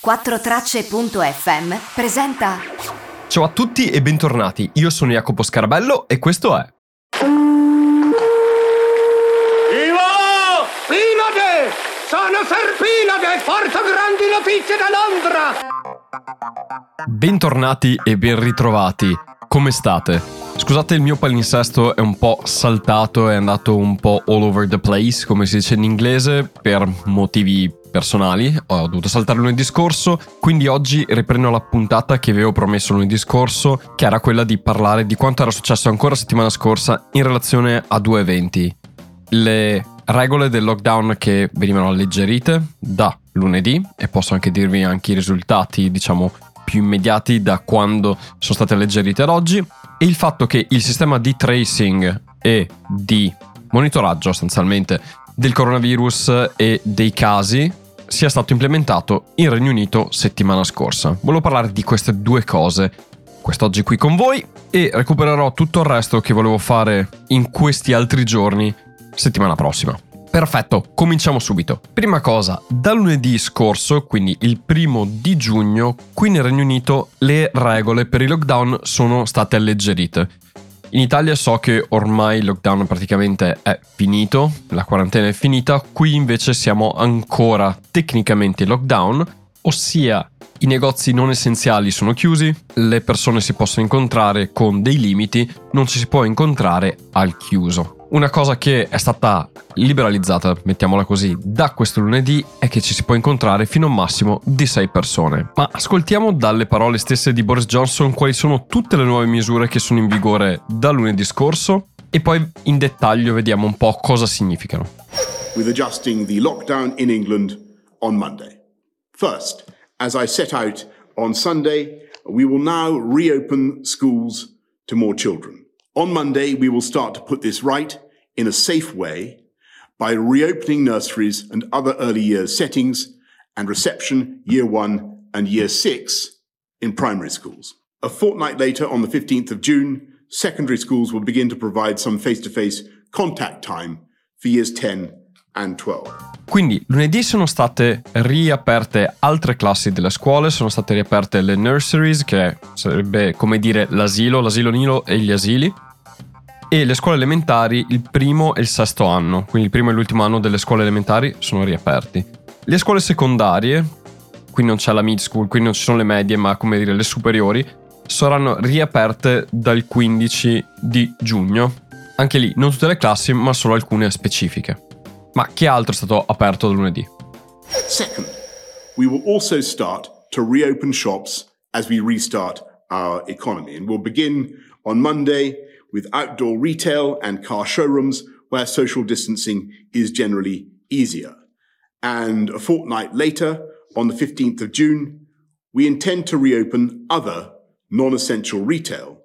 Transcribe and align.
4tracce.fm 0.00 1.74
presenta 1.92 2.58
Ciao 3.26 3.42
a 3.42 3.48
tutti 3.48 3.90
e 3.90 4.00
bentornati, 4.00 4.70
io 4.74 4.90
sono 4.90 5.10
Jacopo 5.10 5.42
Scarabello 5.42 6.06
e 6.06 6.20
questo 6.20 6.56
è 6.56 6.64
Ivo! 7.20 7.48
Pinade! 10.86 11.74
Sono 12.08 12.44
Serpinade! 12.46 13.42
Porto 13.44 13.80
grandi 13.82 14.30
notizie 14.30 14.76
da 14.76 14.86
Londra! 14.94 15.66
Bentornati 17.06 18.00
e 18.04 18.16
ben 18.16 18.38
ritrovati, 18.38 19.12
come 19.48 19.72
state? 19.72 20.22
Scusate 20.58 20.94
il 20.94 21.00
mio 21.00 21.16
palinsesto 21.16 21.96
è 21.96 22.00
un 22.00 22.16
po' 22.18 22.40
saltato, 22.44 23.28
è 23.28 23.34
andato 23.34 23.76
un 23.76 23.96
po' 23.96 24.22
all 24.26 24.42
over 24.42 24.68
the 24.68 24.78
place, 24.78 25.24
come 25.26 25.46
si 25.46 25.56
dice 25.56 25.74
in 25.74 25.84
inglese, 25.84 26.50
per 26.62 26.88
motivi 27.04 27.72
personali. 27.88 28.54
Ho 28.66 28.86
dovuto 28.86 29.08
saltare 29.08 29.38
lunedì 29.38 29.64
scorso, 29.64 30.18
quindi 30.40 30.66
oggi 30.66 31.04
riprendo 31.08 31.50
la 31.50 31.60
puntata 31.60 32.18
che 32.18 32.30
avevo 32.30 32.52
promesso 32.52 32.92
lunedì 32.92 33.16
scorso, 33.16 33.80
che 33.96 34.06
era 34.06 34.20
quella 34.20 34.44
di 34.44 34.58
parlare 34.58 35.06
di 35.06 35.14
quanto 35.14 35.42
era 35.42 35.50
successo 35.50 35.88
ancora 35.88 36.14
settimana 36.14 36.50
scorsa 36.50 37.08
in 37.12 37.22
relazione 37.22 37.82
a 37.86 37.98
due 37.98 38.20
eventi. 38.20 38.74
Le 39.30 39.84
regole 40.06 40.48
del 40.48 40.64
lockdown 40.64 41.16
che 41.18 41.50
venivano 41.52 41.88
alleggerite 41.88 42.62
da 42.78 43.16
lunedì 43.32 43.80
e 43.96 44.08
posso 44.08 44.34
anche 44.34 44.50
dirvi 44.50 44.82
anche 44.82 45.12
i 45.12 45.14
risultati, 45.14 45.90
diciamo, 45.90 46.32
più 46.64 46.82
immediati 46.82 47.42
da 47.42 47.60
quando 47.60 48.16
sono 48.38 48.54
state 48.54 48.74
alleggerite 48.74 49.22
ad 49.22 49.30
oggi 49.30 49.58
e 49.98 50.04
il 50.04 50.14
fatto 50.14 50.46
che 50.46 50.66
il 50.68 50.82
sistema 50.82 51.18
di 51.18 51.34
tracing 51.36 52.22
e 52.40 52.68
di 52.86 53.32
monitoraggio 53.70 54.30
sostanzialmente 54.30 55.00
del 55.34 55.52
coronavirus 55.52 56.50
e 56.56 56.80
dei 56.82 57.12
casi 57.12 57.72
sia 58.08 58.28
stato 58.28 58.52
implementato 58.52 59.26
in 59.36 59.50
Regno 59.50 59.70
Unito 59.70 60.08
settimana 60.10 60.64
scorsa. 60.64 61.16
Volevo 61.20 61.40
parlare 61.40 61.72
di 61.72 61.82
queste 61.84 62.20
due 62.20 62.44
cose 62.44 62.92
quest'oggi 63.40 63.82
qui 63.82 63.96
con 63.96 64.14
voi 64.14 64.44
e 64.70 64.90
recupererò 64.92 65.54
tutto 65.54 65.80
il 65.80 65.86
resto 65.86 66.20
che 66.20 66.34
volevo 66.34 66.58
fare 66.58 67.08
in 67.28 67.50
questi 67.50 67.94
altri 67.94 68.24
giorni 68.24 68.74
settimana 69.14 69.54
prossima. 69.54 69.98
Perfetto, 70.30 70.90
cominciamo 70.94 71.38
subito. 71.38 71.80
Prima 71.94 72.20
cosa, 72.20 72.60
da 72.68 72.92
lunedì 72.92 73.38
scorso, 73.38 74.04
quindi 74.04 74.36
il 74.40 74.60
primo 74.60 75.06
di 75.08 75.36
giugno, 75.38 75.96
qui 76.12 76.28
nel 76.28 76.42
Regno 76.42 76.62
Unito 76.62 77.10
le 77.18 77.50
regole 77.54 78.04
per 78.04 78.20
il 78.20 78.28
lockdown 78.28 78.80
sono 78.82 79.24
state 79.24 79.56
alleggerite. 79.56 80.28
In 80.90 81.00
Italia 81.00 81.34
so 81.34 81.58
che 81.58 81.84
ormai 81.90 82.38
il 82.38 82.46
lockdown 82.46 82.86
praticamente 82.86 83.58
è 83.60 83.78
finito, 83.94 84.50
la 84.68 84.84
quarantena 84.84 85.28
è 85.28 85.32
finita, 85.32 85.84
qui 85.92 86.14
invece 86.14 86.54
siamo 86.54 86.92
ancora 86.92 87.78
tecnicamente 87.90 88.62
in 88.62 88.70
lockdown, 88.70 89.26
ossia 89.62 90.26
i 90.60 90.66
negozi 90.66 91.12
non 91.12 91.28
essenziali 91.28 91.90
sono 91.90 92.14
chiusi, 92.14 92.54
le 92.74 93.02
persone 93.02 93.42
si 93.42 93.52
possono 93.52 93.82
incontrare 93.82 94.50
con 94.50 94.80
dei 94.80 94.98
limiti, 94.98 95.52
non 95.72 95.86
ci 95.86 95.98
si 95.98 96.06
può 96.06 96.24
incontrare 96.24 96.96
al 97.12 97.36
chiuso. 97.36 97.97
Una 98.10 98.30
cosa 98.30 98.56
che 98.56 98.88
è 98.88 98.96
stata 98.96 99.50
liberalizzata, 99.74 100.56
mettiamola 100.64 101.04
così, 101.04 101.36
da 101.38 101.74
questo 101.74 102.00
lunedì 102.00 102.42
è 102.58 102.66
che 102.66 102.80
ci 102.80 102.94
si 102.94 103.04
può 103.04 103.14
incontrare 103.14 103.66
fino 103.66 103.84
a 103.84 103.90
un 103.90 103.96
massimo 103.96 104.40
di 104.44 104.64
6 104.64 104.88
persone. 104.88 105.50
Ma 105.54 105.68
ascoltiamo 105.70 106.32
dalle 106.32 106.64
parole 106.64 106.96
stesse 106.96 107.34
di 107.34 107.42
Boris 107.42 107.66
Johnson 107.66 108.14
quali 108.14 108.32
sono 108.32 108.64
tutte 108.66 108.96
le 108.96 109.04
nuove 109.04 109.26
misure 109.26 109.68
che 109.68 109.78
sono 109.78 109.98
in 109.98 110.06
vigore 110.06 110.62
da 110.66 110.88
lunedì 110.90 111.22
scorso 111.22 111.88
e 112.08 112.22
poi 112.22 112.42
in 112.62 112.78
dettaglio 112.78 113.34
vediamo 113.34 113.66
un 113.66 113.76
po' 113.76 113.98
cosa 114.00 114.24
significano. 114.24 114.88
With 115.54 115.68
adjusting 115.68 116.24
the 116.24 116.40
lockdown 116.40 116.94
in 116.96 117.10
England 117.10 117.58
on 117.98 118.16
Monday. 118.16 118.58
First, 119.10 119.66
as 119.96 120.14
I 120.14 120.26
set 120.26 120.54
out 120.54 120.88
on 121.16 121.34
Sunday, 121.34 122.08
we 122.24 122.44
will 122.44 122.62
now 122.62 122.98
reopen 122.98 123.84
schools 123.84 124.56
to 124.86 124.96
more 124.96 125.14
children. 125.14 125.67
On 125.94 126.12
Monday, 126.12 126.54
we 126.54 126.68
will 126.68 126.80
start 126.80 127.14
to 127.14 127.20
put 127.20 127.42
this 127.42 127.62
right 127.62 127.98
in 128.36 128.46
a 128.46 128.52
safe 128.52 128.94
way 128.94 129.40
by 129.98 130.12
reopening 130.12 130.84
nurseries 130.84 131.50
and 131.50 131.64
other 131.72 131.94
early 131.94 132.20
years 132.20 132.56
settings 132.56 133.14
and 133.56 133.68
reception 133.68 134.42
year 134.44 134.64
one 134.64 135.24
and 135.34 135.48
year 135.48 135.68
six 135.68 136.38
in 136.80 136.92
primary 136.92 137.30
schools. 137.30 137.74
A 138.02 138.08
fortnight 138.08 138.58
later, 138.58 138.88
on 138.88 139.02
the 139.02 139.08
15th 139.08 139.50
of 139.50 139.60
June, 139.60 140.14
secondary 140.28 140.78
schools 140.78 141.12
will 141.12 141.20
begin 141.20 141.48
to 141.48 141.56
provide 141.56 141.98
some 141.98 142.18
face 142.18 142.40
to 142.40 142.50
face 142.50 142.82
contact 143.10 143.64
time 143.64 144.00
for 144.36 144.48
years 144.48 144.72
10 144.72 145.00
and 145.02 145.10
12. 145.10 145.18
Quindi 146.48 146.82
lunedì 146.88 147.22
sono 147.22 147.44
state 147.44 148.02
riaperte 148.12 149.16
altre 149.18 149.54
classi 149.54 149.92
delle 149.92 150.08
scuole, 150.08 150.48
sono 150.50 150.70
state 150.70 150.94
riaperte 150.94 151.42
le 151.42 151.56
nurseries, 151.56 152.24
che 152.24 152.56
sarebbe 152.72 153.34
come 153.34 153.58
dire 153.58 153.86
l'asilo, 153.90 154.40
l'asilo 154.40 154.70
Nilo 154.70 155.04
e 155.04 155.18
gli 155.18 155.30
asili, 155.30 155.72
e 156.70 156.84
le 156.84 156.94
scuole 156.94 157.16
elementari 157.16 157.84
il 157.90 158.02
primo 158.10 158.54
e 158.54 158.62
il 158.62 158.66
sesto 158.66 159.04
anno, 159.06 159.44
quindi 159.44 159.64
il 159.64 159.70
primo 159.70 159.90
e 159.90 159.92
l'ultimo 159.92 160.22
anno 160.22 160.38
delle 160.38 160.58
scuole 160.58 160.82
elementari 160.82 161.34
sono 161.38 161.64
riaperti. 161.64 162.24
Le 162.64 162.78
scuole 162.78 163.00
secondarie, 163.00 163.84
qui 164.50 164.64
non 164.64 164.76
c'è 164.76 164.92
la 164.92 165.02
mid 165.02 165.18
school, 165.18 165.48
qui 165.48 165.60
non 165.60 165.74
ci 165.74 165.82
sono 165.82 165.98
le 165.98 166.04
medie, 166.04 166.36
ma 166.36 166.56
come 166.56 166.78
dire 166.78 166.94
le 166.94 167.02
superiori, 167.02 167.66
saranno 168.06 168.56
riaperte 168.58 169.46
dal 169.50 169.84
15 169.86 170.64
di 170.80 171.14
giugno. 171.20 171.74
Anche 172.16 172.38
lì 172.38 172.52
non 172.56 172.70
tutte 172.70 172.86
le 172.86 172.96
classi, 172.96 173.32
ma 173.32 173.52
solo 173.52 173.74
alcune 173.74 174.10
specifiche. 174.10 174.87
Ma 175.38 175.46
che 175.54 175.68
altro 175.68 175.92
è 175.92 175.94
stato 175.94 176.20
aperto 176.26 176.72
lunedì? 176.72 177.06
Second, 177.86 178.26
we 178.96 179.06
will 179.06 179.22
also 179.24 179.60
start 179.60 180.10
to 180.30 180.42
reopen 180.42 180.90
shops 180.90 181.48
as 181.74 181.88
we 181.88 182.00
restart 182.00 182.60
our 182.90 183.22
economy. 183.28 183.76
And 183.76 183.88
we'll 183.88 184.02
begin 184.02 184.58
on 184.84 185.00
Monday 185.00 185.54
with 185.92 186.08
outdoor 186.12 186.58
retail 186.58 187.20
and 187.22 187.44
car 187.44 187.64
showrooms 187.64 188.24
where 188.48 188.66
social 188.66 189.04
distancing 189.04 189.70
is 189.92 190.10
generally 190.10 190.66
easier. 190.90 191.36
And 192.02 192.50
a 192.50 192.58
fortnight 192.58 193.14
later, 193.14 193.64
on 193.94 194.08
the 194.08 194.14
15th 194.14 194.60
of 194.60 194.72
June, 194.72 195.28
we 195.72 195.86
intend 195.86 196.26
to 196.26 196.36
reopen 196.36 197.06
other 197.08 197.52
non 197.88 198.12
essential 198.12 198.64
retail, 198.64 199.22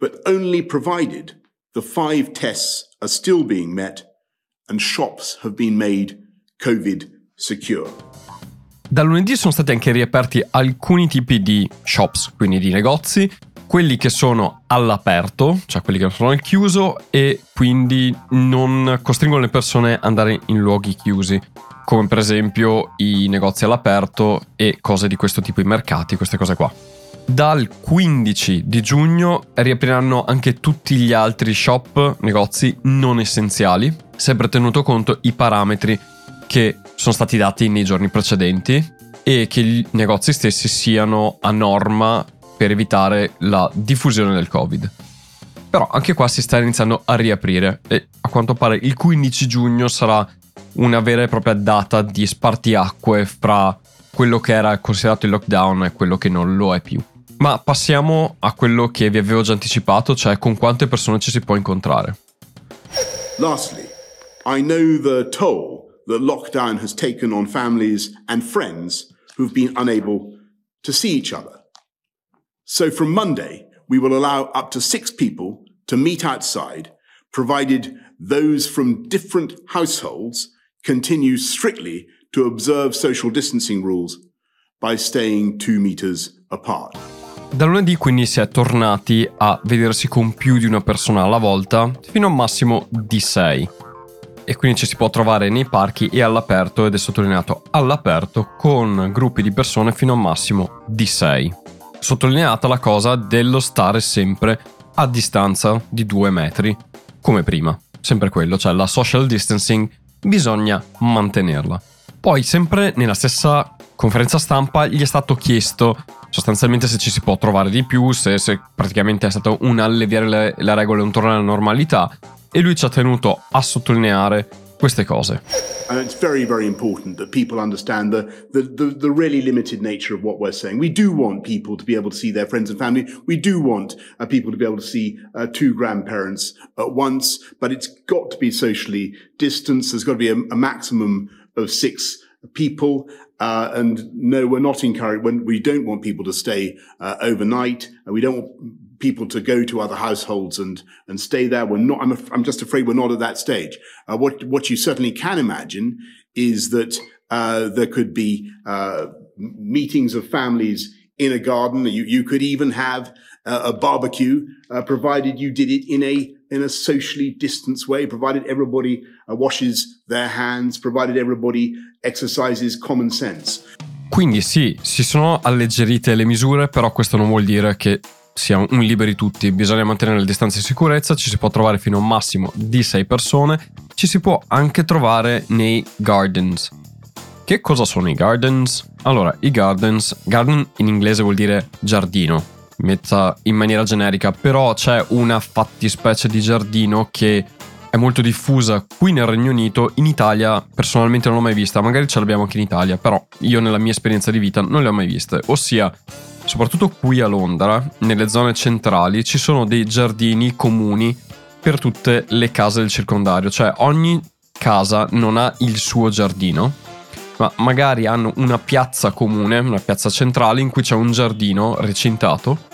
but 0.00 0.22
only 0.24 0.62
provided 0.62 1.34
the 1.74 1.82
five 1.82 2.32
tests 2.32 2.96
are 3.02 3.08
still 3.08 3.44
being 3.44 3.74
met 3.74 4.11
and 4.72 4.80
shops 4.80 5.38
have 5.42 5.54
been 5.54 5.76
made 5.76 6.16
COVID 6.56 7.08
secure. 7.34 7.88
Da 8.88 9.02
lunedì 9.02 9.36
sono 9.36 9.52
stati 9.52 9.70
anche 9.70 9.92
riaperti 9.92 10.44
alcuni 10.50 11.06
tipi 11.06 11.40
di 11.40 11.68
shops, 11.82 12.32
quindi 12.36 12.58
di 12.58 12.70
negozi, 12.70 13.30
quelli 13.66 13.96
che 13.96 14.10
sono 14.10 14.62
all'aperto, 14.66 15.60
cioè 15.66 15.80
quelli 15.82 15.98
che 15.98 16.10
sono 16.10 16.30
al 16.30 16.40
chiuso 16.40 16.98
e 17.10 17.40
quindi 17.54 18.14
non 18.30 18.98
costringono 19.02 19.40
le 19.40 19.48
persone 19.48 19.94
ad 19.94 20.04
andare 20.04 20.40
in 20.46 20.58
luoghi 20.58 20.94
chiusi, 20.94 21.40
come 21.84 22.06
per 22.06 22.18
esempio 22.18 22.92
i 22.96 23.28
negozi 23.28 23.64
all'aperto 23.64 24.42
e 24.56 24.78
cose 24.80 25.08
di 25.08 25.16
questo 25.16 25.40
tipo, 25.40 25.60
i 25.60 25.64
mercati, 25.64 26.16
queste 26.16 26.36
cose 26.36 26.54
qua. 26.54 26.72
Dal 27.24 27.68
15 27.80 28.64
di 28.66 28.82
giugno 28.82 29.44
riapriranno 29.54 30.24
anche 30.26 30.54
tutti 30.54 30.96
gli 30.96 31.12
altri 31.12 31.54
shop, 31.54 32.16
negozi 32.20 32.76
non 32.82 33.20
essenziali, 33.20 33.94
sempre 34.22 34.48
tenuto 34.48 34.84
conto 34.84 35.18
i 35.22 35.32
parametri 35.32 35.98
che 36.46 36.76
sono 36.94 37.12
stati 37.12 37.36
dati 37.36 37.68
nei 37.68 37.82
giorni 37.82 38.08
precedenti 38.08 38.94
e 39.24 39.48
che 39.48 39.60
i 39.60 39.86
negozi 39.90 40.32
stessi 40.32 40.68
siano 40.68 41.38
a 41.40 41.50
norma 41.50 42.24
per 42.56 42.70
evitare 42.70 43.32
la 43.38 43.68
diffusione 43.74 44.32
del 44.32 44.46
Covid. 44.46 44.88
Però 45.68 45.88
anche 45.90 46.14
qua 46.14 46.28
si 46.28 46.40
sta 46.40 46.58
iniziando 46.58 47.02
a 47.04 47.16
riaprire 47.16 47.80
e 47.88 48.06
a 48.20 48.28
quanto 48.28 48.54
pare 48.54 48.78
il 48.80 48.94
15 48.94 49.48
giugno 49.48 49.88
sarà 49.88 50.24
una 50.74 51.00
vera 51.00 51.24
e 51.24 51.28
propria 51.28 51.54
data 51.54 52.02
di 52.02 52.24
spartiacque 52.24 53.24
fra 53.26 53.76
quello 54.14 54.38
che 54.38 54.52
era 54.52 54.78
considerato 54.78 55.26
il 55.26 55.32
lockdown 55.32 55.86
e 55.86 55.92
quello 55.92 56.16
che 56.16 56.28
non 56.28 56.56
lo 56.56 56.76
è 56.76 56.80
più. 56.80 57.02
Ma 57.38 57.58
passiamo 57.58 58.36
a 58.38 58.52
quello 58.52 58.88
che 58.92 59.10
vi 59.10 59.18
avevo 59.18 59.42
già 59.42 59.54
anticipato, 59.54 60.14
cioè 60.14 60.38
con 60.38 60.56
quante 60.56 60.86
persone 60.86 61.18
ci 61.18 61.32
si 61.32 61.40
può 61.40 61.56
incontrare. 61.56 62.16
Lastly, 63.38 63.91
I 64.44 64.60
know 64.60 64.98
the 64.98 65.30
toll 65.30 65.88
that 66.06 66.20
lockdown 66.20 66.80
has 66.80 66.92
taken 66.94 67.32
on 67.32 67.46
families 67.46 68.14
and 68.28 68.42
friends 68.42 69.12
who've 69.36 69.54
been 69.54 69.72
unable 69.76 70.36
to 70.82 70.92
see 70.92 71.10
each 71.10 71.32
other. 71.32 71.60
So 72.64 72.90
from 72.90 73.12
Monday, 73.12 73.66
we 73.88 73.98
will 73.98 74.16
allow 74.16 74.44
up 74.54 74.70
to 74.72 74.80
six 74.80 75.12
people 75.12 75.64
to 75.86 75.96
meet 75.96 76.24
outside, 76.24 76.92
provided 77.32 77.94
those 78.18 78.66
from 78.66 79.04
different 79.08 79.54
households 79.68 80.48
continue 80.84 81.36
strictly 81.36 82.06
to 82.32 82.46
observe 82.46 82.96
social 82.96 83.30
distancing 83.30 83.84
rules 83.84 84.18
by 84.80 84.96
staying 84.96 85.58
two 85.58 85.78
meters 85.78 86.40
apart. 86.50 86.96
Da 87.54 87.66
lunedì 87.66 87.96
quindi 87.96 88.24
si 88.24 88.40
è 88.40 88.48
tornati 88.48 89.28
a 89.36 89.60
vedersi 89.64 90.08
con 90.08 90.32
più 90.32 90.56
di 90.56 90.64
una 90.64 90.80
persona 90.80 91.22
alla 91.22 91.38
volta, 91.38 91.92
fino 92.00 92.26
a 92.26 92.30
un 92.30 92.36
massimo 92.36 92.88
di 92.90 93.20
6. 93.20 93.68
E 94.44 94.56
quindi 94.56 94.78
ci 94.78 94.86
si 94.86 94.96
può 94.96 95.10
trovare 95.10 95.48
nei 95.48 95.64
parchi 95.66 96.08
e 96.08 96.22
all'aperto 96.22 96.86
ed 96.86 96.94
è 96.94 96.98
sottolineato 96.98 97.62
all'aperto 97.70 98.54
con 98.56 99.10
gruppi 99.12 99.42
di 99.42 99.52
persone 99.52 99.92
fino 99.92 100.12
a 100.12 100.16
un 100.16 100.22
massimo 100.22 100.82
di 100.86 101.06
6. 101.06 101.54
Sottolineata 101.98 102.66
la 102.68 102.78
cosa 102.78 103.14
dello 103.16 103.60
stare 103.60 104.00
sempre 104.00 104.60
a 104.94 105.06
distanza 105.06 105.80
di 105.88 106.04
2 106.04 106.30
metri, 106.30 106.76
come 107.20 107.42
prima. 107.42 107.78
Sempre 108.00 108.28
quello, 108.28 108.58
cioè 108.58 108.72
la 108.72 108.86
social 108.86 109.26
distancing 109.26 109.88
bisogna 110.20 110.82
mantenerla. 110.98 111.80
Poi 112.20 112.42
sempre 112.42 112.92
nella 112.96 113.14
stessa 113.14 113.76
conferenza 113.94 114.38
stampa 114.38 114.86
gli 114.86 115.00
è 115.00 115.06
stato 115.06 115.34
chiesto 115.36 115.96
sostanzialmente 116.30 116.88
se 116.88 116.98
ci 116.98 117.10
si 117.10 117.20
può 117.20 117.36
trovare 117.36 117.70
di 117.70 117.84
più, 117.84 118.10
se, 118.12 118.38
se 118.38 118.58
praticamente 118.74 119.26
è 119.26 119.30
stato 119.30 119.58
un 119.60 119.78
alleviare 119.78 120.28
le, 120.28 120.54
le 120.56 120.74
regole 120.74 121.02
un 121.02 121.12
tornare 121.12 121.36
alla 121.36 121.44
normalità 121.44 122.10
e 122.52 122.60
lui 122.60 122.74
ci 122.74 122.84
ha 122.84 122.90
tenuto 122.90 123.42
a 123.50 123.62
sottolineare 123.62 124.46
queste 124.78 125.04
cose. 125.04 125.40
And 125.88 125.98
it's 125.98 126.14
very, 126.14 126.44
very 126.44 126.66
important 126.66 127.16
that 127.16 127.30
people 127.30 127.58
understand 127.58 128.12
the, 128.12 128.24
the, 128.52 128.62
the, 128.62 128.86
the, 128.94 129.10
really 129.10 129.40
limited 129.40 129.80
nature 129.80 130.14
of 130.14 130.22
what 130.22 130.38
we're 130.38 130.52
saying. 130.52 130.78
We 130.78 130.88
do 130.88 131.12
want 131.12 131.44
people 131.44 131.76
to 131.76 131.84
be 131.84 131.94
able 131.94 132.10
to 132.10 132.16
see 132.16 132.32
their 132.32 132.46
friends 132.46 132.68
and 132.68 132.78
family. 132.78 133.06
We 133.26 133.36
do 133.36 133.60
want 133.60 133.94
uh, 134.18 134.26
people 134.26 134.50
to 134.50 134.58
be 134.58 134.64
able 134.64 134.78
to 134.78 134.82
see 134.82 135.18
uh, 135.34 135.46
two 135.46 135.72
grandparents 135.74 136.54
at 136.78 136.92
once, 136.92 137.38
but 137.60 137.72
it's 137.72 137.86
got 138.06 138.30
to 138.32 138.38
be 138.38 138.50
socially 138.50 139.14
distanced. 139.38 139.92
There's 139.92 140.04
got 140.04 140.12
to 140.12 140.18
be 140.18 140.30
a, 140.30 140.36
a 140.50 140.56
maximum 140.56 141.30
of 141.56 141.70
six 141.70 142.18
people. 142.54 143.08
Uh, 143.38 143.70
and 143.74 144.12
no, 144.14 144.46
we're 144.46 144.60
not 144.60 144.82
encouraging, 144.84 145.22
when 145.22 145.44
we 145.44 145.60
don't 145.60 145.86
want 145.86 146.02
people 146.02 146.24
to 146.24 146.32
stay 146.32 146.76
uh, 147.00 147.16
overnight. 147.20 147.88
And 148.04 148.14
we 148.14 148.20
don't 148.20 148.34
want 148.34 148.91
people 149.02 149.26
to 149.26 149.40
go 149.40 149.64
to 149.64 149.80
other 149.80 149.96
households 149.96 150.58
and, 150.58 150.82
and 151.08 151.20
stay 151.20 151.48
there. 151.48 151.66
We're 151.66 151.78
not, 151.90 152.00
I'm, 152.00 152.12
I'm 152.32 152.44
just 152.44 152.62
afraid 152.62 152.86
we're 152.86 153.02
not 153.04 153.12
at 153.12 153.18
that 153.18 153.36
stage. 153.36 153.78
Uh, 154.08 154.16
what, 154.16 154.44
what 154.44 154.70
you 154.70 154.76
certainly 154.76 155.12
can 155.12 155.38
imagine 155.38 155.98
is 156.34 156.70
that 156.70 156.98
uh, 157.28 157.68
there 157.68 157.88
could 157.96 158.14
be 158.14 158.50
uh, 158.64 159.06
meetings 159.36 160.14
of 160.14 160.26
families 160.28 160.80
in 161.18 161.32
a 161.32 161.38
garden. 161.38 161.84
You, 161.84 162.04
you 162.04 162.22
could 162.24 162.42
even 162.42 162.70
have 162.70 163.12
a 163.44 163.72
barbecue, 163.72 164.46
uh, 164.70 164.82
provided 164.82 165.38
you 165.38 165.50
did 165.50 165.68
it 165.68 165.84
in 165.88 166.02
a 166.02 166.32
in 166.50 166.62
a 166.62 166.68
socially 166.68 167.34
distanced 167.38 167.88
way, 167.88 168.06
provided 168.06 168.44
everybody 168.46 169.02
uh, 169.26 169.34
washes 169.34 170.02
their 170.06 170.28
hands, 170.28 170.78
provided 170.78 171.16
everybody 171.16 171.74
exercises 172.04 172.76
common 172.76 173.10
sense. 173.10 173.62
Quindi 174.10 174.42
sì, 174.42 174.78
si 174.82 175.02
sono 175.02 175.40
alleggerite 175.42 176.14
le 176.14 176.26
misure, 176.26 176.68
però 176.68 176.92
questo 176.92 177.16
non 177.16 177.28
vuol 177.28 177.44
dire 177.44 177.76
che 177.76 178.00
sia 178.34 178.58
un 178.58 178.80
liberi 178.80 179.14
tutti, 179.14 179.50
bisogna 179.52 179.84
mantenere 179.84 180.18
le 180.18 180.24
distanze 180.24 180.58
di 180.58 180.64
sicurezza, 180.64 181.14
ci 181.14 181.30
si 181.30 181.38
può 181.38 181.50
trovare 181.50 181.78
fino 181.78 181.96
a 181.96 182.00
un 182.00 182.06
massimo 182.06 182.50
di 182.54 182.82
6 182.82 183.04
persone, 183.04 183.58
ci 183.94 184.06
si 184.06 184.20
può 184.20 184.40
anche 184.48 184.84
trovare 184.84 185.44
nei 185.48 185.84
gardens. 185.96 186.70
Che 187.44 187.60
cosa 187.60 187.84
sono 187.84 188.08
i 188.08 188.14
gardens? 188.14 188.88
Allora, 189.02 189.34
i 189.40 189.50
gardens, 189.50 190.16
garden 190.24 190.66
in 190.78 190.86
inglese 190.86 191.22
vuol 191.22 191.34
dire 191.34 191.68
giardino, 191.80 192.42
metta 192.78 193.36
in 193.42 193.56
maniera 193.56 193.82
generica, 193.82 194.32
però 194.32 194.74
c'è 194.74 195.04
una 195.08 195.38
fattispecie 195.38 196.28
di 196.28 196.40
giardino 196.40 197.08
che 197.10 197.44
è 197.90 197.96
molto 197.98 198.22
diffusa 198.22 198.86
qui 198.96 199.12
nel 199.12 199.26
Regno 199.26 199.50
Unito, 199.50 199.90
in 199.96 200.06
Italia 200.06 200.64
personalmente 200.74 201.28
non 201.28 201.36
l'ho 201.36 201.44
mai 201.44 201.52
vista, 201.52 201.82
magari 201.82 202.08
ce 202.08 202.20
l'abbiamo 202.20 202.44
anche 202.44 202.56
in 202.56 202.62
Italia, 202.62 202.96
però 202.96 203.22
io 203.40 203.60
nella 203.60 203.78
mia 203.78 203.90
esperienza 203.90 204.30
di 204.30 204.38
vita 204.38 204.62
non 204.62 204.82
le 204.82 204.88
ho 204.88 204.92
mai 204.92 205.06
viste, 205.06 205.40
ossia 205.46 205.92
soprattutto 206.44 206.88
qui 206.88 207.20
a 207.20 207.26
Londra, 207.26 207.86
nelle 207.98 208.28
zone 208.28 208.54
centrali, 208.54 209.24
ci 209.24 209.38
sono 209.38 209.64
dei 209.64 209.84
giardini 209.84 210.54
comuni 210.56 211.16
per 211.60 211.78
tutte 211.78 212.24
le 212.28 212.50
case 212.50 212.80
del 212.80 212.88
circondario, 212.88 213.50
cioè 213.50 213.72
ogni 213.78 214.20
casa 214.52 215.06
non 215.12 215.36
ha 215.36 215.54
il 215.58 215.76
suo 215.76 216.08
giardino, 216.08 216.72
ma 217.38 217.52
magari 217.56 218.06
hanno 218.06 218.32
una 218.36 218.58
piazza 218.58 219.12
comune, 219.12 219.58
una 219.58 219.80
piazza 219.80 220.10
centrale 220.10 220.60
in 220.60 220.70
cui 220.70 220.82
c'è 220.82 220.94
un 220.94 221.12
giardino 221.12 221.76
recintato 221.80 222.70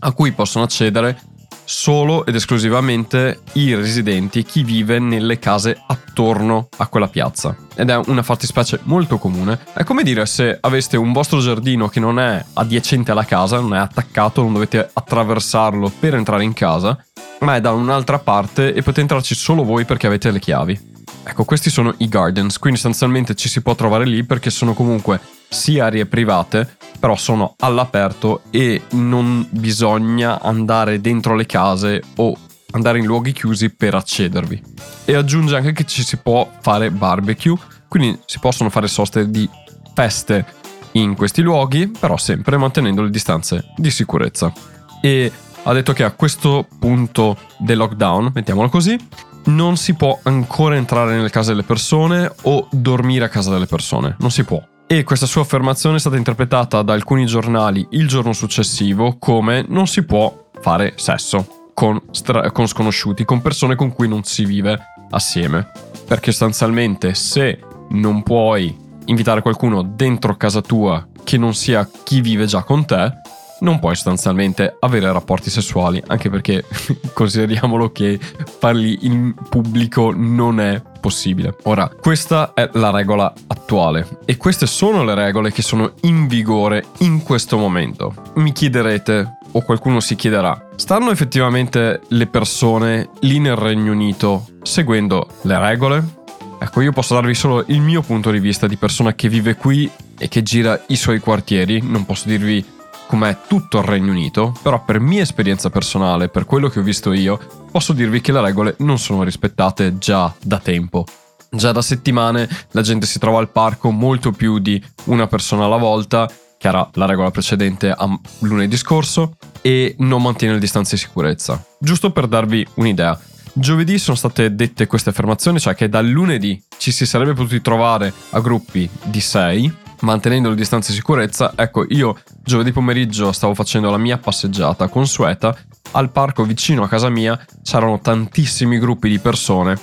a 0.00 0.12
cui 0.12 0.32
possono 0.32 0.64
accedere 0.64 1.18
solo 1.64 2.26
ed 2.26 2.34
esclusivamente 2.34 3.40
i 3.52 3.74
residenti, 3.74 4.44
chi 4.44 4.62
vive 4.62 4.98
nelle 4.98 5.38
case 5.38 5.80
attorno 5.86 6.68
a 6.76 6.86
quella 6.86 7.08
piazza. 7.08 7.56
Ed 7.74 7.90
è 7.90 8.00
una 8.06 8.22
fattispecie 8.22 8.80
molto 8.84 9.18
comune. 9.18 9.58
È 9.72 9.84
come 9.84 10.02
dire 10.02 10.26
se 10.26 10.58
aveste 10.60 10.96
un 10.96 11.12
vostro 11.12 11.40
giardino 11.40 11.88
che 11.88 12.00
non 12.00 12.18
è 12.18 12.44
adiacente 12.54 13.10
alla 13.10 13.24
casa, 13.24 13.60
non 13.60 13.74
è 13.74 13.78
attaccato, 13.78 14.42
non 14.42 14.52
dovete 14.52 14.90
attraversarlo 14.92 15.92
per 15.98 16.14
entrare 16.14 16.44
in 16.44 16.52
casa, 16.52 16.96
ma 17.40 17.56
è 17.56 17.60
da 17.60 17.72
un'altra 17.72 18.18
parte 18.18 18.68
e 18.68 18.82
potete 18.82 19.00
entrarci 19.00 19.34
solo 19.34 19.64
voi 19.64 19.84
perché 19.84 20.06
avete 20.06 20.30
le 20.30 20.38
chiavi. 20.38 20.92
Ecco, 21.26 21.44
questi 21.44 21.70
sono 21.70 21.94
i 21.98 22.08
gardens, 22.08 22.58
quindi 22.58 22.78
sostanzialmente 22.78 23.34
ci 23.34 23.48
si 23.48 23.62
può 23.62 23.74
trovare 23.74 24.04
lì 24.04 24.24
perché 24.24 24.50
sono 24.50 24.74
comunque 24.74 25.18
sì 25.48 25.78
aree 25.78 26.06
private, 26.06 26.76
però 26.98 27.16
sono 27.16 27.54
all'aperto 27.58 28.42
e 28.50 28.82
non 28.90 29.46
bisogna 29.50 30.40
andare 30.40 31.00
dentro 31.00 31.34
le 31.34 31.46
case 31.46 32.02
o 32.16 32.36
andare 32.72 32.98
in 32.98 33.04
luoghi 33.04 33.32
chiusi 33.32 33.70
per 33.70 33.94
accedervi. 33.94 34.62
E 35.04 35.14
aggiunge 35.14 35.56
anche 35.56 35.72
che 35.72 35.84
ci 35.84 36.02
si 36.02 36.16
può 36.16 36.50
fare 36.60 36.90
barbecue, 36.90 37.56
quindi 37.88 38.18
si 38.26 38.38
possono 38.38 38.70
fare 38.70 38.88
soste 38.88 39.30
di 39.30 39.48
feste 39.94 40.44
in 40.92 41.14
questi 41.14 41.42
luoghi, 41.42 41.88
però 41.88 42.16
sempre 42.16 42.56
mantenendo 42.56 43.02
le 43.02 43.10
distanze 43.10 43.72
di 43.76 43.90
sicurezza. 43.90 44.52
E 45.00 45.30
ha 45.62 45.72
detto 45.72 45.92
che 45.92 46.04
a 46.04 46.10
questo 46.12 46.66
punto 46.78 47.36
del 47.58 47.78
lockdown, 47.78 48.32
mettiamolo 48.34 48.68
così, 48.68 48.98
non 49.46 49.76
si 49.76 49.94
può 49.94 50.18
ancora 50.22 50.76
entrare 50.76 51.14
nelle 51.14 51.30
case 51.30 51.50
delle 51.50 51.64
persone 51.64 52.32
o 52.42 52.68
dormire 52.70 53.24
a 53.24 53.28
casa 53.28 53.50
delle 53.50 53.66
persone, 53.66 54.16
non 54.18 54.30
si 54.30 54.44
può. 54.44 54.62
E 54.94 55.02
questa 55.02 55.26
sua 55.26 55.40
affermazione 55.40 55.96
è 55.96 55.98
stata 55.98 56.16
interpretata 56.16 56.80
da 56.82 56.92
alcuni 56.92 57.26
giornali 57.26 57.84
il 57.90 58.06
giorno 58.06 58.32
successivo 58.32 59.16
come 59.18 59.64
non 59.66 59.88
si 59.88 60.04
può 60.04 60.50
fare 60.60 60.92
sesso 60.94 61.70
con, 61.74 62.00
stra- 62.12 62.52
con 62.52 62.68
sconosciuti, 62.68 63.24
con 63.24 63.42
persone 63.42 63.74
con 63.74 63.92
cui 63.92 64.06
non 64.06 64.22
si 64.22 64.44
vive 64.44 64.78
assieme. 65.10 65.66
Perché 66.06 66.30
sostanzialmente 66.30 67.12
se 67.14 67.58
non 67.88 68.22
puoi 68.22 68.72
invitare 69.06 69.42
qualcuno 69.42 69.82
dentro 69.82 70.36
casa 70.36 70.60
tua 70.60 71.04
che 71.24 71.38
non 71.38 71.54
sia 71.54 71.90
chi 72.04 72.20
vive 72.20 72.46
già 72.46 72.62
con 72.62 72.84
te, 72.84 73.14
non 73.60 73.78
puoi 73.78 73.94
sostanzialmente 73.94 74.76
avere 74.80 75.12
rapporti 75.12 75.50
sessuali, 75.50 76.02
anche 76.06 76.30
perché 76.30 76.64
consideriamolo 77.12 77.92
che 77.92 78.18
farli 78.58 78.98
in 79.02 79.34
pubblico 79.48 80.12
non 80.14 80.60
è 80.60 80.82
possibile. 81.00 81.56
Ora, 81.64 81.88
questa 81.88 82.52
è 82.54 82.68
la 82.74 82.90
regola 82.90 83.32
attuale 83.46 84.20
e 84.24 84.36
queste 84.36 84.66
sono 84.66 85.04
le 85.04 85.14
regole 85.14 85.52
che 85.52 85.62
sono 85.62 85.92
in 86.02 86.26
vigore 86.26 86.84
in 86.98 87.22
questo 87.22 87.58
momento. 87.58 88.14
Mi 88.36 88.52
chiederete, 88.52 89.38
o 89.52 89.60
qualcuno 89.62 90.00
si 90.00 90.14
chiederà, 90.16 90.68
stanno 90.76 91.10
effettivamente 91.10 92.00
le 92.08 92.26
persone 92.26 93.10
lì 93.20 93.38
nel 93.38 93.56
Regno 93.56 93.92
Unito 93.92 94.46
seguendo 94.62 95.28
le 95.42 95.58
regole? 95.58 96.22
Ecco, 96.58 96.80
io 96.80 96.92
posso 96.92 97.14
darvi 97.14 97.34
solo 97.34 97.64
il 97.66 97.80
mio 97.80 98.00
punto 98.00 98.30
di 98.30 98.38
vista 98.38 98.66
di 98.66 98.76
persona 98.76 99.14
che 99.14 99.28
vive 99.28 99.56
qui 99.56 99.90
e 100.18 100.28
che 100.28 100.42
gira 100.42 100.80
i 100.86 100.96
suoi 100.96 101.18
quartieri, 101.18 101.82
non 101.82 102.06
posso 102.06 102.28
dirvi 102.28 102.64
com'è 103.06 103.38
tutto 103.46 103.78
il 103.78 103.84
Regno 103.84 104.10
Unito, 104.10 104.54
però 104.62 104.84
per 104.84 105.00
mia 105.00 105.22
esperienza 105.22 105.70
personale, 105.70 106.28
per 106.28 106.44
quello 106.44 106.68
che 106.68 106.80
ho 106.80 106.82
visto 106.82 107.12
io, 107.12 107.38
posso 107.70 107.92
dirvi 107.92 108.20
che 108.20 108.32
le 108.32 108.40
regole 108.40 108.74
non 108.78 108.98
sono 108.98 109.22
rispettate 109.22 109.98
già 109.98 110.32
da 110.42 110.58
tempo. 110.58 111.04
Già 111.50 111.72
da 111.72 111.82
settimane 111.82 112.48
la 112.72 112.82
gente 112.82 113.06
si 113.06 113.18
trova 113.18 113.38
al 113.38 113.50
parco 113.50 113.90
molto 113.90 114.32
più 114.32 114.58
di 114.58 114.82
una 115.04 115.26
persona 115.26 115.64
alla 115.64 115.76
volta, 115.76 116.28
che 116.58 116.68
era 116.68 116.88
la 116.94 117.06
regola 117.06 117.30
precedente 117.30 117.90
a 117.90 118.08
lunedì 118.40 118.76
scorso, 118.76 119.36
e 119.60 119.94
non 119.98 120.22
mantiene 120.22 120.54
le 120.54 120.60
distanze 120.60 120.96
di 120.96 121.02
sicurezza. 121.02 121.64
Giusto 121.78 122.10
per 122.10 122.26
darvi 122.26 122.66
un'idea, 122.74 123.18
Giovedì 123.56 123.98
sono 123.98 124.16
state 124.16 124.56
dette 124.56 124.88
queste 124.88 125.10
affermazioni, 125.10 125.60
cioè 125.60 125.76
che 125.76 125.88
dal 125.88 126.08
lunedì 126.08 126.60
ci 126.76 126.90
si 126.90 127.06
sarebbe 127.06 127.34
potuti 127.34 127.60
trovare 127.60 128.12
a 128.30 128.40
gruppi 128.40 128.90
di 129.04 129.20
6, 129.20 129.72
mantenendo 130.04 130.50
le 130.50 130.54
distanze 130.54 130.90
di 130.90 130.98
sicurezza, 130.98 131.52
ecco, 131.56 131.84
io 131.88 132.16
giovedì 132.42 132.70
pomeriggio 132.70 133.32
stavo 133.32 133.54
facendo 133.54 133.90
la 133.90 133.98
mia 133.98 134.18
passeggiata 134.18 134.88
consueta, 134.88 135.56
al 135.92 136.10
parco 136.10 136.44
vicino 136.44 136.84
a 136.84 136.88
casa 136.88 137.08
mia 137.08 137.38
c'erano 137.62 138.00
tantissimi 138.00 138.78
gruppi 138.78 139.08
di 139.08 139.18
persone 139.18 139.78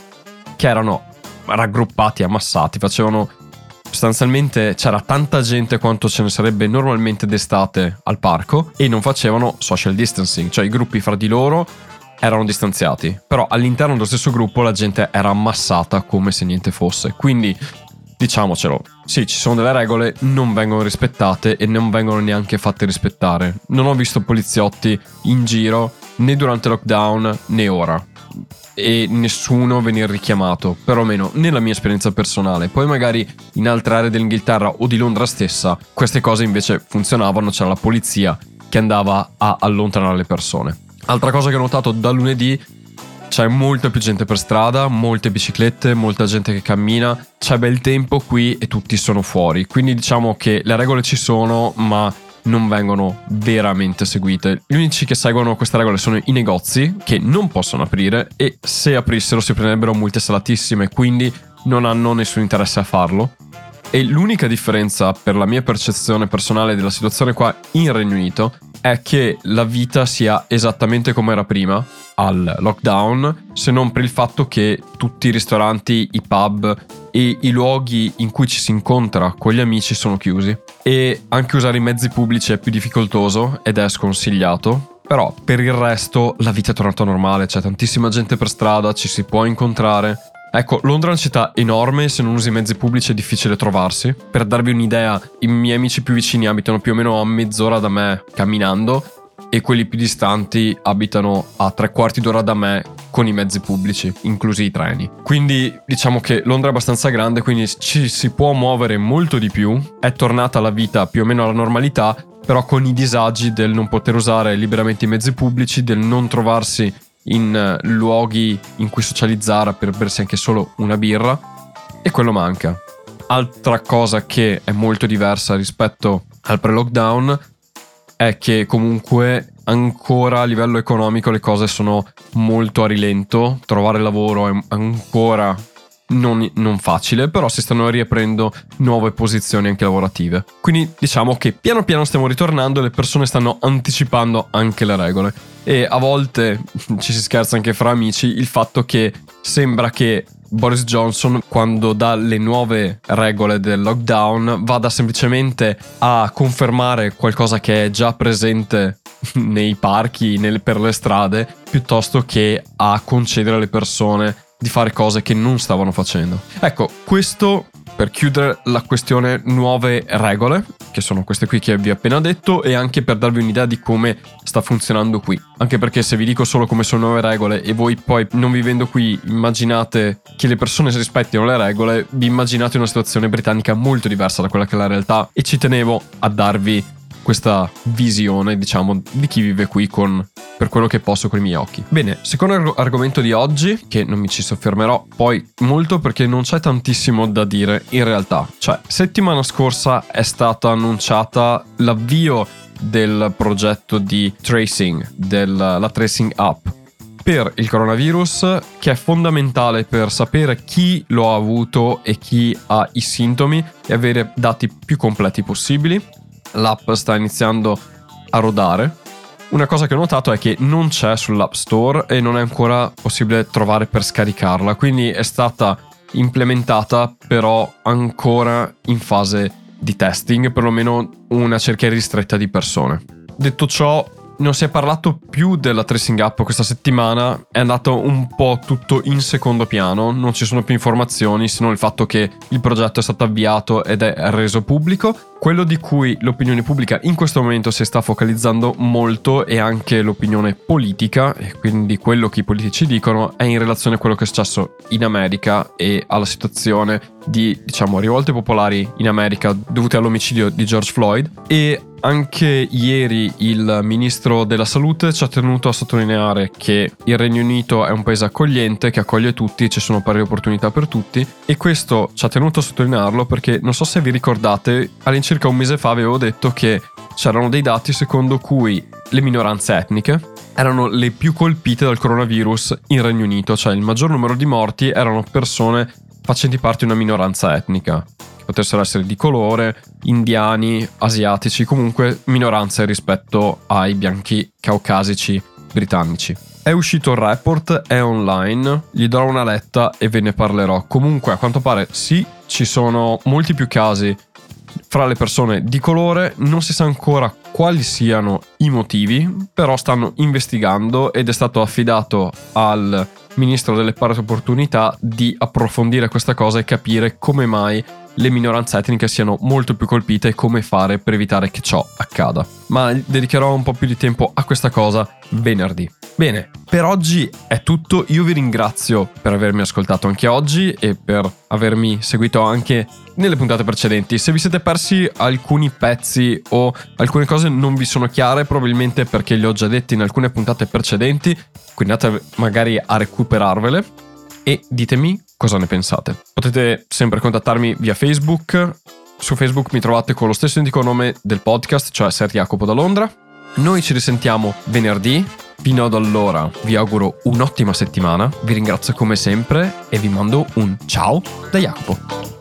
che 0.55 0.67
erano 0.67 1.03
raggruppati, 1.45 2.23
ammassati, 2.23 2.79
facevano 2.79 3.29
sostanzialmente 3.83 4.73
c'era 4.75 5.01
tanta 5.01 5.41
gente 5.41 5.77
quanto 5.77 6.07
ce 6.07 6.23
ne 6.23 6.29
sarebbe 6.29 6.65
normalmente 6.65 7.25
d'estate 7.25 7.99
al 8.03 8.19
parco 8.19 8.71
e 8.77 8.87
non 8.87 9.01
facevano 9.01 9.55
social 9.57 9.95
distancing, 9.95 10.49
cioè 10.49 10.65
i 10.65 10.69
gruppi 10.69 11.01
fra 11.01 11.15
di 11.15 11.27
loro 11.27 11.65
erano 12.19 12.45
distanziati, 12.45 13.19
però 13.27 13.47
all'interno 13.49 13.93
dello 13.93 14.05
stesso 14.05 14.29
gruppo 14.29 14.61
la 14.61 14.71
gente 14.71 15.09
era 15.11 15.29
ammassata 15.29 16.03
come 16.03 16.31
se 16.31 16.45
niente 16.45 16.69
fosse. 16.69 17.15
Quindi 17.17 17.57
diciamocelo, 18.21 18.81
sì, 19.05 19.25
ci 19.25 19.35
sono 19.35 19.55
delle 19.55 19.73
regole, 19.73 20.13
non 20.19 20.53
vengono 20.53 20.83
rispettate 20.83 21.57
e 21.57 21.65
non 21.65 21.89
vengono 21.89 22.19
neanche 22.19 22.59
fatte 22.59 22.85
rispettare. 22.85 23.55
Non 23.69 23.87
ho 23.87 23.95
visto 23.95 24.21
poliziotti 24.21 24.99
in 25.23 25.43
giro 25.43 25.93
né 26.17 26.35
durante 26.35 26.69
lockdown 26.69 27.37
né 27.47 27.67
ora. 27.67 28.05
e 28.73 29.07
nessuno 29.09 29.81
venire 29.81 30.11
richiamato, 30.11 30.75
perlomeno 30.83 31.31
nella 31.33 31.59
mia 31.59 31.73
esperienza 31.73 32.11
personale. 32.11 32.67
Poi 32.69 32.85
magari 32.85 33.27
in 33.53 33.67
altre 33.67 33.95
aree 33.95 34.09
dell'Inghilterra 34.09 34.69
o 34.69 34.87
di 34.87 34.97
Londra 34.97 35.25
stessa 35.25 35.77
queste 35.93 36.21
cose 36.21 36.43
invece 36.43 36.83
funzionavano, 36.85 37.49
c'era 37.49 37.69
la 37.69 37.75
polizia 37.75 38.37
che 38.69 38.77
andava 38.77 39.33
a 39.37 39.57
allontanare 39.59 40.15
le 40.17 40.25
persone. 40.25 40.77
Altra 41.05 41.31
cosa 41.31 41.49
che 41.49 41.55
ho 41.55 41.59
notato 41.59 41.91
da 41.91 42.11
lunedì 42.11 42.59
c'è 43.31 43.47
molta 43.47 43.89
più 43.89 44.01
gente 44.01 44.25
per 44.25 44.37
strada, 44.37 44.89
molte 44.89 45.31
biciclette, 45.31 45.93
molta 45.93 46.25
gente 46.25 46.51
che 46.51 46.61
cammina, 46.61 47.17
c'è 47.39 47.57
bel 47.57 47.79
tempo 47.79 48.19
qui 48.19 48.57
e 48.57 48.67
tutti 48.67 48.97
sono 48.97 49.21
fuori. 49.21 49.65
Quindi 49.65 49.95
diciamo 49.95 50.35
che 50.35 50.59
le 50.65 50.75
regole 50.75 51.01
ci 51.01 51.15
sono, 51.15 51.71
ma 51.77 52.13
non 52.43 52.67
vengono 52.67 53.21
veramente 53.29 54.03
seguite. 54.03 54.63
Gli 54.67 54.75
unici 54.75 55.05
che 55.05 55.15
seguono 55.15 55.55
queste 55.55 55.77
regole 55.77 55.95
sono 55.95 56.19
i 56.21 56.31
negozi 56.33 56.97
che 57.05 57.19
non 57.19 57.47
possono 57.47 57.83
aprire 57.83 58.27
e 58.35 58.57
se 58.59 58.97
aprissero 58.97 59.39
si 59.39 59.53
prenderebbero 59.53 59.93
multe 59.93 60.19
salatissime, 60.19 60.89
quindi 60.89 61.33
non 61.63 61.85
hanno 61.85 62.11
nessun 62.11 62.41
interesse 62.41 62.81
a 62.81 62.83
farlo. 62.83 63.35
E 63.93 64.03
l'unica 64.03 64.47
differenza 64.47 65.11
per 65.11 65.35
la 65.35 65.45
mia 65.45 65.61
percezione 65.61 66.27
personale 66.27 66.75
della 66.75 66.89
situazione 66.89 67.33
qua 67.33 67.53
in 67.71 67.91
Regno 67.91 68.13
Unito 68.13 68.53
è 68.79 69.01
che 69.01 69.37
la 69.41 69.65
vita 69.65 70.05
sia 70.05 70.45
esattamente 70.47 71.11
come 71.11 71.33
era 71.33 71.43
prima 71.43 71.85
al 72.15 72.55
lockdown, 72.59 73.49
se 73.51 73.69
non 73.69 73.91
per 73.91 74.03
il 74.03 74.09
fatto 74.09 74.47
che 74.47 74.81
tutti 74.95 75.27
i 75.27 75.31
ristoranti, 75.31 76.07
i 76.11 76.21
pub 76.21 76.85
e 77.11 77.37
i 77.41 77.49
luoghi 77.49 78.13
in 78.17 78.31
cui 78.31 78.47
ci 78.47 78.61
si 78.61 78.71
incontra 78.71 79.35
con 79.37 79.51
gli 79.51 79.59
amici 79.59 79.93
sono 79.93 80.15
chiusi. 80.15 80.57
E 80.83 81.23
anche 81.27 81.57
usare 81.57 81.75
i 81.75 81.81
mezzi 81.81 82.07
pubblici 82.07 82.53
è 82.53 82.59
più 82.59 82.71
difficoltoso 82.71 83.59
ed 83.61 83.77
è 83.77 83.89
sconsigliato. 83.89 84.99
Però 85.05 85.35
per 85.43 85.59
il 85.59 85.73
resto 85.73 86.35
la 86.39 86.51
vita 86.51 86.71
è 86.71 86.73
tornata 86.73 87.03
normale, 87.03 87.45
c'è 87.45 87.59
tantissima 87.59 88.07
gente 88.07 88.37
per 88.37 88.47
strada, 88.47 88.93
ci 88.93 89.09
si 89.09 89.23
può 89.23 89.43
incontrare. 89.43 90.17
Ecco, 90.53 90.81
Londra 90.83 91.07
è 91.07 91.11
una 91.11 91.21
città 91.21 91.53
enorme, 91.55 92.09
se 92.09 92.21
non 92.21 92.33
usi 92.33 92.51
mezzi 92.51 92.75
pubblici 92.75 93.11
è 93.11 93.15
difficile 93.15 93.55
trovarsi. 93.55 94.13
Per 94.13 94.43
darvi 94.43 94.71
un'idea, 94.71 95.19
i 95.39 95.47
miei 95.47 95.77
amici 95.77 96.03
più 96.03 96.13
vicini 96.13 96.45
abitano 96.45 96.81
più 96.81 96.91
o 96.91 96.95
meno 96.95 97.21
a 97.21 97.25
mezz'ora 97.25 97.79
da 97.79 97.87
me 97.87 98.23
camminando 98.33 99.01
e 99.49 99.61
quelli 99.61 99.85
più 99.85 99.97
distanti 99.97 100.77
abitano 100.81 101.45
a 101.55 101.71
tre 101.71 101.91
quarti 101.91 102.19
d'ora 102.19 102.41
da 102.41 102.53
me 102.53 102.83
con 103.11 103.27
i 103.27 103.33
mezzi 103.33 103.61
pubblici, 103.61 104.13
inclusi 104.23 104.65
i 104.65 104.71
treni. 104.71 105.09
Quindi 105.23 105.73
diciamo 105.85 106.19
che 106.19 106.41
Londra 106.43 106.67
è 106.67 106.71
abbastanza 106.71 107.07
grande, 107.07 107.41
quindi 107.41 107.65
ci 107.79 108.09
si 108.09 108.31
può 108.31 108.51
muovere 108.51 108.97
molto 108.97 109.39
di 109.39 109.49
più, 109.49 109.81
è 110.01 110.11
tornata 110.11 110.59
la 110.59 110.69
vita 110.69 111.07
più 111.07 111.21
o 111.21 111.25
meno 111.25 111.43
alla 111.43 111.53
normalità, 111.53 112.13
però 112.45 112.65
con 112.65 112.85
i 112.85 112.91
disagi 112.91 113.53
del 113.53 113.71
non 113.71 113.87
poter 113.87 114.15
usare 114.15 114.55
liberamente 114.55 115.05
i 115.05 115.07
mezzi 115.07 115.33
pubblici, 115.33 115.83
del 115.83 115.99
non 115.99 116.27
trovarsi 116.27 116.93
in 117.23 117.55
eh, 117.55 117.87
luoghi 117.87 118.59
in 118.77 118.89
cui 118.89 119.01
socializzare 119.01 119.73
per 119.73 119.91
bersi 119.91 120.21
anche 120.21 120.37
solo 120.37 120.73
una 120.77 120.97
birra 120.97 121.39
e 122.01 122.11
quello 122.11 122.31
manca. 122.31 122.77
Altra 123.27 123.79
cosa 123.79 124.25
che 124.25 124.61
è 124.63 124.71
molto 124.71 125.05
diversa 125.05 125.55
rispetto 125.55 126.23
al 126.41 126.59
pre-lockdown 126.59 127.39
è 128.15 128.37
che 128.37 128.65
comunque 128.65 129.53
ancora 129.65 130.41
a 130.41 130.45
livello 130.45 130.77
economico 130.77 131.31
le 131.31 131.39
cose 131.39 131.67
sono 131.67 132.05
molto 132.33 132.83
a 132.83 132.87
rilento, 132.87 133.59
trovare 133.65 133.99
lavoro 133.99 134.47
è 134.47 134.63
ancora 134.69 135.55
non, 136.11 136.49
non, 136.55 136.79
facile, 136.79 137.29
però 137.29 137.49
si 137.49 137.61
stanno 137.61 137.89
riaprendo 137.89 138.53
nuove 138.77 139.11
posizioni 139.11 139.67
anche 139.67 139.83
lavorative. 139.83 140.45
Quindi 140.61 140.91
diciamo 140.97 141.35
che 141.35 141.51
piano 141.51 141.83
piano 141.83 142.05
stiamo 142.05 142.27
ritornando 142.27 142.79
e 142.79 142.83
le 142.83 142.89
persone 142.89 143.25
stanno 143.25 143.57
anticipando 143.59 144.47
anche 144.51 144.85
le 144.85 144.95
regole. 144.95 145.33
E 145.63 145.85
a 145.89 145.97
volte 145.97 146.61
ci 146.99 147.13
si 147.13 147.21
scherza 147.21 147.55
anche 147.55 147.73
fra 147.73 147.91
amici 147.91 148.27
il 148.27 148.45
fatto 148.45 148.83
che 148.83 149.13
sembra 149.41 149.89
che 149.89 150.25
Boris 150.53 150.83
Johnson, 150.83 151.41
quando 151.47 151.93
dà 151.93 152.13
le 152.15 152.37
nuove 152.37 152.99
regole 153.07 153.61
del 153.61 153.81
lockdown, 153.81 154.65
vada 154.65 154.89
semplicemente 154.89 155.77
a 155.99 156.29
confermare 156.33 157.13
qualcosa 157.15 157.61
che 157.61 157.85
è 157.85 157.89
già 157.89 158.13
presente 158.13 158.99
nei 159.35 159.75
parchi, 159.75 160.37
nelle, 160.37 160.59
per 160.59 160.79
le 160.79 160.91
strade, 160.91 161.47
piuttosto 161.69 162.23
che 162.25 162.61
a 162.75 163.01
concedere 163.03 163.55
alle 163.55 163.69
persone 163.69 164.35
di 164.61 164.69
fare 164.69 164.93
cose 164.93 165.23
che 165.23 165.33
non 165.33 165.57
stavano 165.57 165.91
facendo. 165.91 166.39
Ecco, 166.59 166.87
questo 167.03 167.65
per 167.95 168.11
chiudere 168.11 168.59
la 168.65 168.81
questione 168.81 169.41
nuove 169.45 170.03
regole, 170.07 170.63
che 170.91 171.01
sono 171.01 171.23
queste 171.23 171.47
qui 171.47 171.59
che 171.59 171.77
vi 171.77 171.89
ho 171.89 171.93
appena 171.93 172.21
detto, 172.21 172.61
e 172.61 172.73
anche 172.73 173.01
per 173.01 173.17
darvi 173.17 173.41
un'idea 173.41 173.65
di 173.65 173.79
come 173.79 174.19
sta 174.43 174.61
funzionando 174.61 175.19
qui. 175.19 175.39
Anche 175.57 175.77
perché 175.77 176.03
se 176.03 176.15
vi 176.15 176.25
dico 176.25 176.43
solo 176.43 176.67
come 176.67 176.83
sono 176.83 177.07
nuove 177.07 177.21
regole 177.21 177.61
e 177.61 177.73
voi 177.73 177.95
poi 177.95 178.27
non 178.33 178.51
vivendo 178.51 178.87
qui 178.87 179.19
immaginate 179.25 180.21
che 180.37 180.47
le 180.47 180.55
persone 180.55 180.91
rispettino 180.91 181.43
le 181.43 181.57
regole, 181.57 182.05
vi 182.11 182.27
immaginate 182.27 182.77
una 182.77 182.87
situazione 182.87 183.29
britannica 183.29 183.73
molto 183.73 184.07
diversa 184.07 184.41
da 184.41 184.47
quella 184.47 184.65
che 184.65 184.75
è 184.75 184.77
la 184.77 184.87
realtà 184.87 185.29
e 185.33 185.41
ci 185.41 185.57
tenevo 185.57 186.01
a 186.19 186.29
darvi 186.29 186.83
questa 187.21 187.69
visione, 187.83 188.57
diciamo, 188.57 189.01
di 189.11 189.27
chi 189.27 189.41
vive 189.41 189.67
qui 189.67 189.87
con 189.87 190.27
per 190.57 190.69
quello 190.69 190.87
che 190.87 190.99
posso 190.99 191.27
con 191.27 191.39
i 191.39 191.41
miei 191.41 191.55
occhi. 191.55 191.83
Bene, 191.89 192.19
secondo 192.21 192.73
argomento 192.75 193.21
di 193.21 193.31
oggi, 193.31 193.85
che 193.87 194.03
non 194.03 194.19
mi 194.19 194.27
ci 194.27 194.43
soffermerò 194.43 195.05
poi 195.15 195.43
molto 195.61 195.99
perché 195.99 196.27
non 196.27 196.43
c'è 196.43 196.59
tantissimo 196.59 197.27
da 197.27 197.45
dire 197.45 197.83
in 197.89 198.03
realtà. 198.03 198.47
Cioè, 198.57 198.79
settimana 198.87 199.41
scorsa 199.41 200.05
è 200.07 200.21
stata 200.21 200.69
annunciata 200.69 201.63
l'avvio 201.77 202.45
del 202.79 203.33
progetto 203.35 203.97
di 203.97 204.33
tracing, 204.39 205.11
della 205.15 205.89
tracing 205.91 206.33
app 206.35 206.67
per 207.21 207.51
il 207.55 207.69
coronavirus 207.69 208.59
che 208.79 208.91
è 208.91 208.95
fondamentale 208.95 209.83
per 209.83 210.11
sapere 210.11 210.63
chi 210.63 211.03
lo 211.07 211.31
ha 211.31 211.35
avuto 211.35 212.03
e 212.03 212.17
chi 212.17 212.57
ha 212.67 212.87
i 212.93 213.01
sintomi 213.01 213.63
e 213.85 213.93
avere 213.93 214.33
dati 214.35 214.67
più 214.67 214.97
completi 214.97 215.43
possibili. 215.43 216.03
L'app 216.53 216.91
sta 216.91 217.15
iniziando 217.15 217.79
a 218.29 218.39
rodare 218.39 218.99
una 219.51 219.65
cosa 219.65 219.85
che 219.85 219.95
ho 219.95 219.97
notato 219.97 220.31
è 220.31 220.37
che 220.37 220.55
non 220.59 220.87
c'è 220.87 221.17
sull'App 221.17 221.51
Store 221.51 222.05
e 222.07 222.21
non 222.21 222.37
è 222.37 222.39
ancora 222.39 222.89
possibile 222.89 223.47
trovare 223.47 223.85
per 223.85 224.01
scaricarla, 224.01 224.75
quindi 224.75 225.09
è 225.09 225.23
stata 225.23 225.77
implementata 226.13 227.13
però 227.27 227.69
ancora 227.81 228.73
in 228.85 228.99
fase 228.99 229.51
di 229.77 229.97
testing, 229.97 230.53
perlomeno 230.53 231.25
una 231.29 231.57
cerchia 231.57 231.89
ristretta 231.89 232.37
di 232.37 232.47
persone. 232.47 233.03
Detto 233.35 233.67
ciò, 233.67 234.07
non 234.37 234.53
si 234.53 234.63
è 234.63 234.69
parlato 234.69 235.19
più 235.29 235.57
della 235.57 235.83
tracing 235.83 236.21
app 236.21 236.43
questa 236.43 236.63
settimana, 236.63 237.47
è 237.51 237.59
andato 237.59 237.99
un 237.99 238.33
po' 238.33 238.57
tutto 238.65 239.01
in 239.03 239.19
secondo 239.19 239.65
piano, 239.65 240.11
non 240.11 240.33
ci 240.33 240.45
sono 240.45 240.63
più 240.63 240.73
informazioni 240.73 241.49
se 241.49 241.61
non 241.61 241.73
il 241.73 241.77
fatto 241.77 242.05
che 242.05 242.31
il 242.47 242.61
progetto 242.61 243.01
è 243.01 243.03
stato 243.03 243.25
avviato 243.25 243.83
ed 243.83 244.01
è 244.01 244.13
reso 244.31 244.61
pubblico. 244.61 245.30
Quello 245.41 245.63
di 245.63 245.77
cui 245.77 246.15
l'opinione 246.21 246.61
pubblica 246.61 246.99
in 247.01 247.15
questo 247.15 247.41
momento 247.41 247.71
si 247.71 247.83
sta 247.83 248.01
focalizzando 248.01 248.75
molto 248.77 249.47
e 249.47 249.57
anche 249.57 250.03
l'opinione 250.03 250.53
politica, 250.53 251.35
e 251.35 251.53
quindi 251.53 251.97
quello 251.97 252.29
che 252.29 252.41
i 252.41 252.43
politici 252.43 252.85
dicono, 252.85 253.35
è 253.37 253.45
in 253.45 253.57
relazione 253.57 253.95
a 253.95 253.99
quello 253.99 254.13
che 254.13 254.25
è 254.25 254.27
successo 254.27 254.75
in 254.89 255.03
America 255.03 255.73
e 255.75 256.03
alla 256.05 256.25
situazione 256.25 257.01
di, 257.25 257.59
diciamo, 257.65 257.99
rivolte 257.99 258.31
popolari 258.31 258.87
in 258.97 259.07
America 259.07 259.57
dovute 259.67 259.97
all'omicidio 259.97 260.49
di 260.49 260.63
George 260.63 260.91
Floyd. 260.91 261.31
E 261.47 261.81
anche 262.01 262.67
ieri 262.69 263.31
il 263.37 263.79
ministro 263.83 264.43
della 264.43 264.65
salute 264.65 265.13
ci 265.13 265.23
ha 265.23 265.27
tenuto 265.27 265.69
a 265.69 265.73
sottolineare 265.73 266.51
che 266.55 266.91
il 267.03 267.17
Regno 267.17 267.41
Unito 267.41 267.85
è 267.85 267.91
un 267.91 268.03
paese 268.03 268.25
accogliente 268.25 268.89
che 268.89 268.99
accoglie 268.99 269.33
tutti, 269.33 269.69
ci 269.69 269.79
sono 269.79 270.01
pari 270.01 270.19
opportunità 270.19 270.71
per 270.71 270.87
tutti 270.87 271.25
e 271.45 271.57
questo 271.57 272.09
ci 272.13 272.25
ha 272.25 272.29
tenuto 272.29 272.59
a 272.59 272.63
sottolinearlo 272.63 273.25
perché 273.25 273.59
non 273.61 273.73
so 273.73 273.83
se 273.83 274.01
vi 274.01 274.09
ricordate, 274.09 274.89
all'incirca 275.31 275.47
un 275.47 275.55
mese 275.55 275.77
fa 275.77 275.89
avevo 275.89 276.17
detto 276.17 276.51
che 276.51 276.81
c'erano 277.15 277.49
dei 277.49 277.61
dati 277.61 277.93
secondo 277.93 278.37
cui 278.37 278.85
le 279.09 279.21
minoranze 279.21 279.75
etniche 279.75 280.19
erano 280.55 280.87
le 280.87 281.11
più 281.11 281.33
colpite 281.33 281.85
dal 281.85 281.97
coronavirus 281.97 282.79
in 282.87 283.01
Regno 283.01 283.23
Unito, 283.23 283.55
cioè 283.55 283.73
il 283.73 283.81
maggior 283.81 284.09
numero 284.09 284.35
di 284.35 284.45
morti 284.45 284.89
erano 284.89 285.23
persone 285.29 285.91
facenti 286.21 286.57
parte 286.57 286.85
di 286.85 286.91
una 286.91 286.99
minoranza 286.99 287.55
etnica 287.55 288.03
potessero 288.43 288.81
essere 288.81 289.05
di 289.05 289.15
colore, 289.15 289.81
indiani, 290.03 290.85
asiatici, 290.97 291.63
comunque 291.63 292.21
minoranze 292.25 292.83
rispetto 292.83 293.61
ai 293.67 293.93
bianchi 293.93 294.51
caucasici 294.59 295.41
britannici. 295.71 296.35
È 296.61 296.71
uscito 296.71 297.11
il 297.11 297.17
report, 297.17 297.87
è 297.87 298.03
online, 298.03 298.83
gli 298.91 299.07
darò 299.07 299.27
una 299.27 299.45
letta 299.45 299.93
e 299.97 300.09
ve 300.09 300.19
ne 300.19 300.33
parlerò. 300.33 300.85
Comunque, 300.85 301.31
a 301.31 301.37
quanto 301.37 301.61
pare, 301.61 301.87
sì, 301.91 302.25
ci 302.45 302.65
sono 302.65 303.19
molti 303.23 303.53
più 303.53 303.67
casi 303.67 304.15
fra 304.87 305.05
le 305.05 305.15
persone 305.15 305.63
di 305.63 305.79
colore, 305.79 306.33
non 306.37 306.61
si 306.61 306.73
sa 306.73 306.85
ancora 306.85 307.33
quali 307.51 307.83
siano 307.83 308.41
i 308.57 308.69
motivi, 308.69 309.47
però 309.53 309.77
stanno 309.77 310.13
investigando 310.15 311.13
ed 311.13 311.29
è 311.29 311.33
stato 311.33 311.61
affidato 311.61 312.31
al 312.53 313.07
ministro 313.35 313.75
delle 313.75 313.93
pari 313.93 314.17
opportunità 314.17 314.95
di 314.99 315.35
approfondire 315.37 316.07
questa 316.07 316.33
cosa 316.33 316.59
e 316.59 316.65
capire 316.65 317.17
come 317.17 317.45
mai 317.45 317.83
le 318.15 318.29
minoranze 318.29 318.77
etniche 318.77 319.07
siano 319.07 319.37
molto 319.41 319.75
più 319.75 319.85
colpite 319.85 320.29
e 320.29 320.35
come 320.35 320.61
fare 320.61 320.99
per 320.99 321.13
evitare 321.13 321.49
che 321.49 321.61
ciò 321.61 321.85
accada. 321.97 322.45
Ma 322.67 322.93
dedicherò 322.93 323.53
un 323.53 323.63
po' 323.63 323.73
più 323.73 323.87
di 323.87 323.97
tempo 323.97 324.31
a 324.33 324.43
questa 324.43 324.69
cosa 324.69 325.07
venerdì. 325.29 325.89
Bene, 326.21 326.51
per 326.69 326.83
oggi 326.85 327.27
è 327.47 327.63
tutto. 327.63 328.05
Io 328.09 328.23
vi 328.23 328.33
ringrazio 328.33 329.09
per 329.23 329.33
avermi 329.33 329.61
ascoltato 329.61 330.05
anche 330.05 330.27
oggi 330.27 330.71
e 330.71 330.93
per 330.93 331.27
avermi 331.47 331.97
seguito 332.03 332.41
anche 332.41 332.85
nelle 333.15 333.35
puntate 333.35 333.63
precedenti. 333.63 334.19
Se 334.19 334.31
vi 334.31 334.37
siete 334.37 334.59
persi 334.59 335.09
alcuni 335.17 335.71
pezzi 335.71 336.39
o 336.49 336.71
alcune 336.97 337.25
cose 337.25 337.49
non 337.49 337.73
vi 337.73 337.85
sono 337.85 338.05
chiare, 338.05 338.45
probabilmente 338.45 339.05
perché 339.05 339.33
li 339.33 339.45
ho 339.45 339.51
già 339.51 339.65
detti 339.65 339.95
in 339.95 340.01
alcune 340.01 340.29
puntate 340.29 340.67
precedenti, 340.67 341.35
quindi 341.73 341.95
andate 341.95 342.23
magari 342.35 342.79
a 342.79 342.97
recuperarvele 342.97 343.83
e 344.43 344.61
ditemi 344.69 345.19
cosa 345.37 345.57
ne 345.57 345.65
pensate. 345.65 346.15
Potete 346.35 346.85
sempre 346.87 347.19
contattarmi 347.19 347.77
via 347.79 347.95
Facebook. 347.95 348.75
Su 349.17 349.35
Facebook 349.35 349.73
mi 349.73 349.79
trovate 349.79 350.13
con 350.13 350.27
lo 350.27 350.33
stesso 350.33 350.59
indico 350.59 350.83
nome 350.83 351.15
del 351.23 351.41
podcast, 351.41 351.89
cioè 351.89 352.11
Ser 352.11 352.29
Jacopo 352.29 352.67
da 352.67 352.73
Londra. 352.73 353.11
Noi 353.55 353.81
ci 353.81 353.93
risentiamo 353.93 354.53
venerdì 354.65 355.25
Fino 355.61 355.85
ad 355.85 355.93
allora 355.93 356.49
vi 356.63 356.75
auguro 356.75 357.19
un'ottima 357.25 357.71
settimana, 357.71 358.31
vi 358.41 358.53
ringrazio 358.53 358.95
come 358.95 359.15
sempre 359.15 359.85
e 359.89 359.99
vi 359.99 360.09
mando 360.09 360.47
un 360.55 360.75
ciao 360.87 361.21
da 361.51 361.59
Jacopo. 361.59 362.40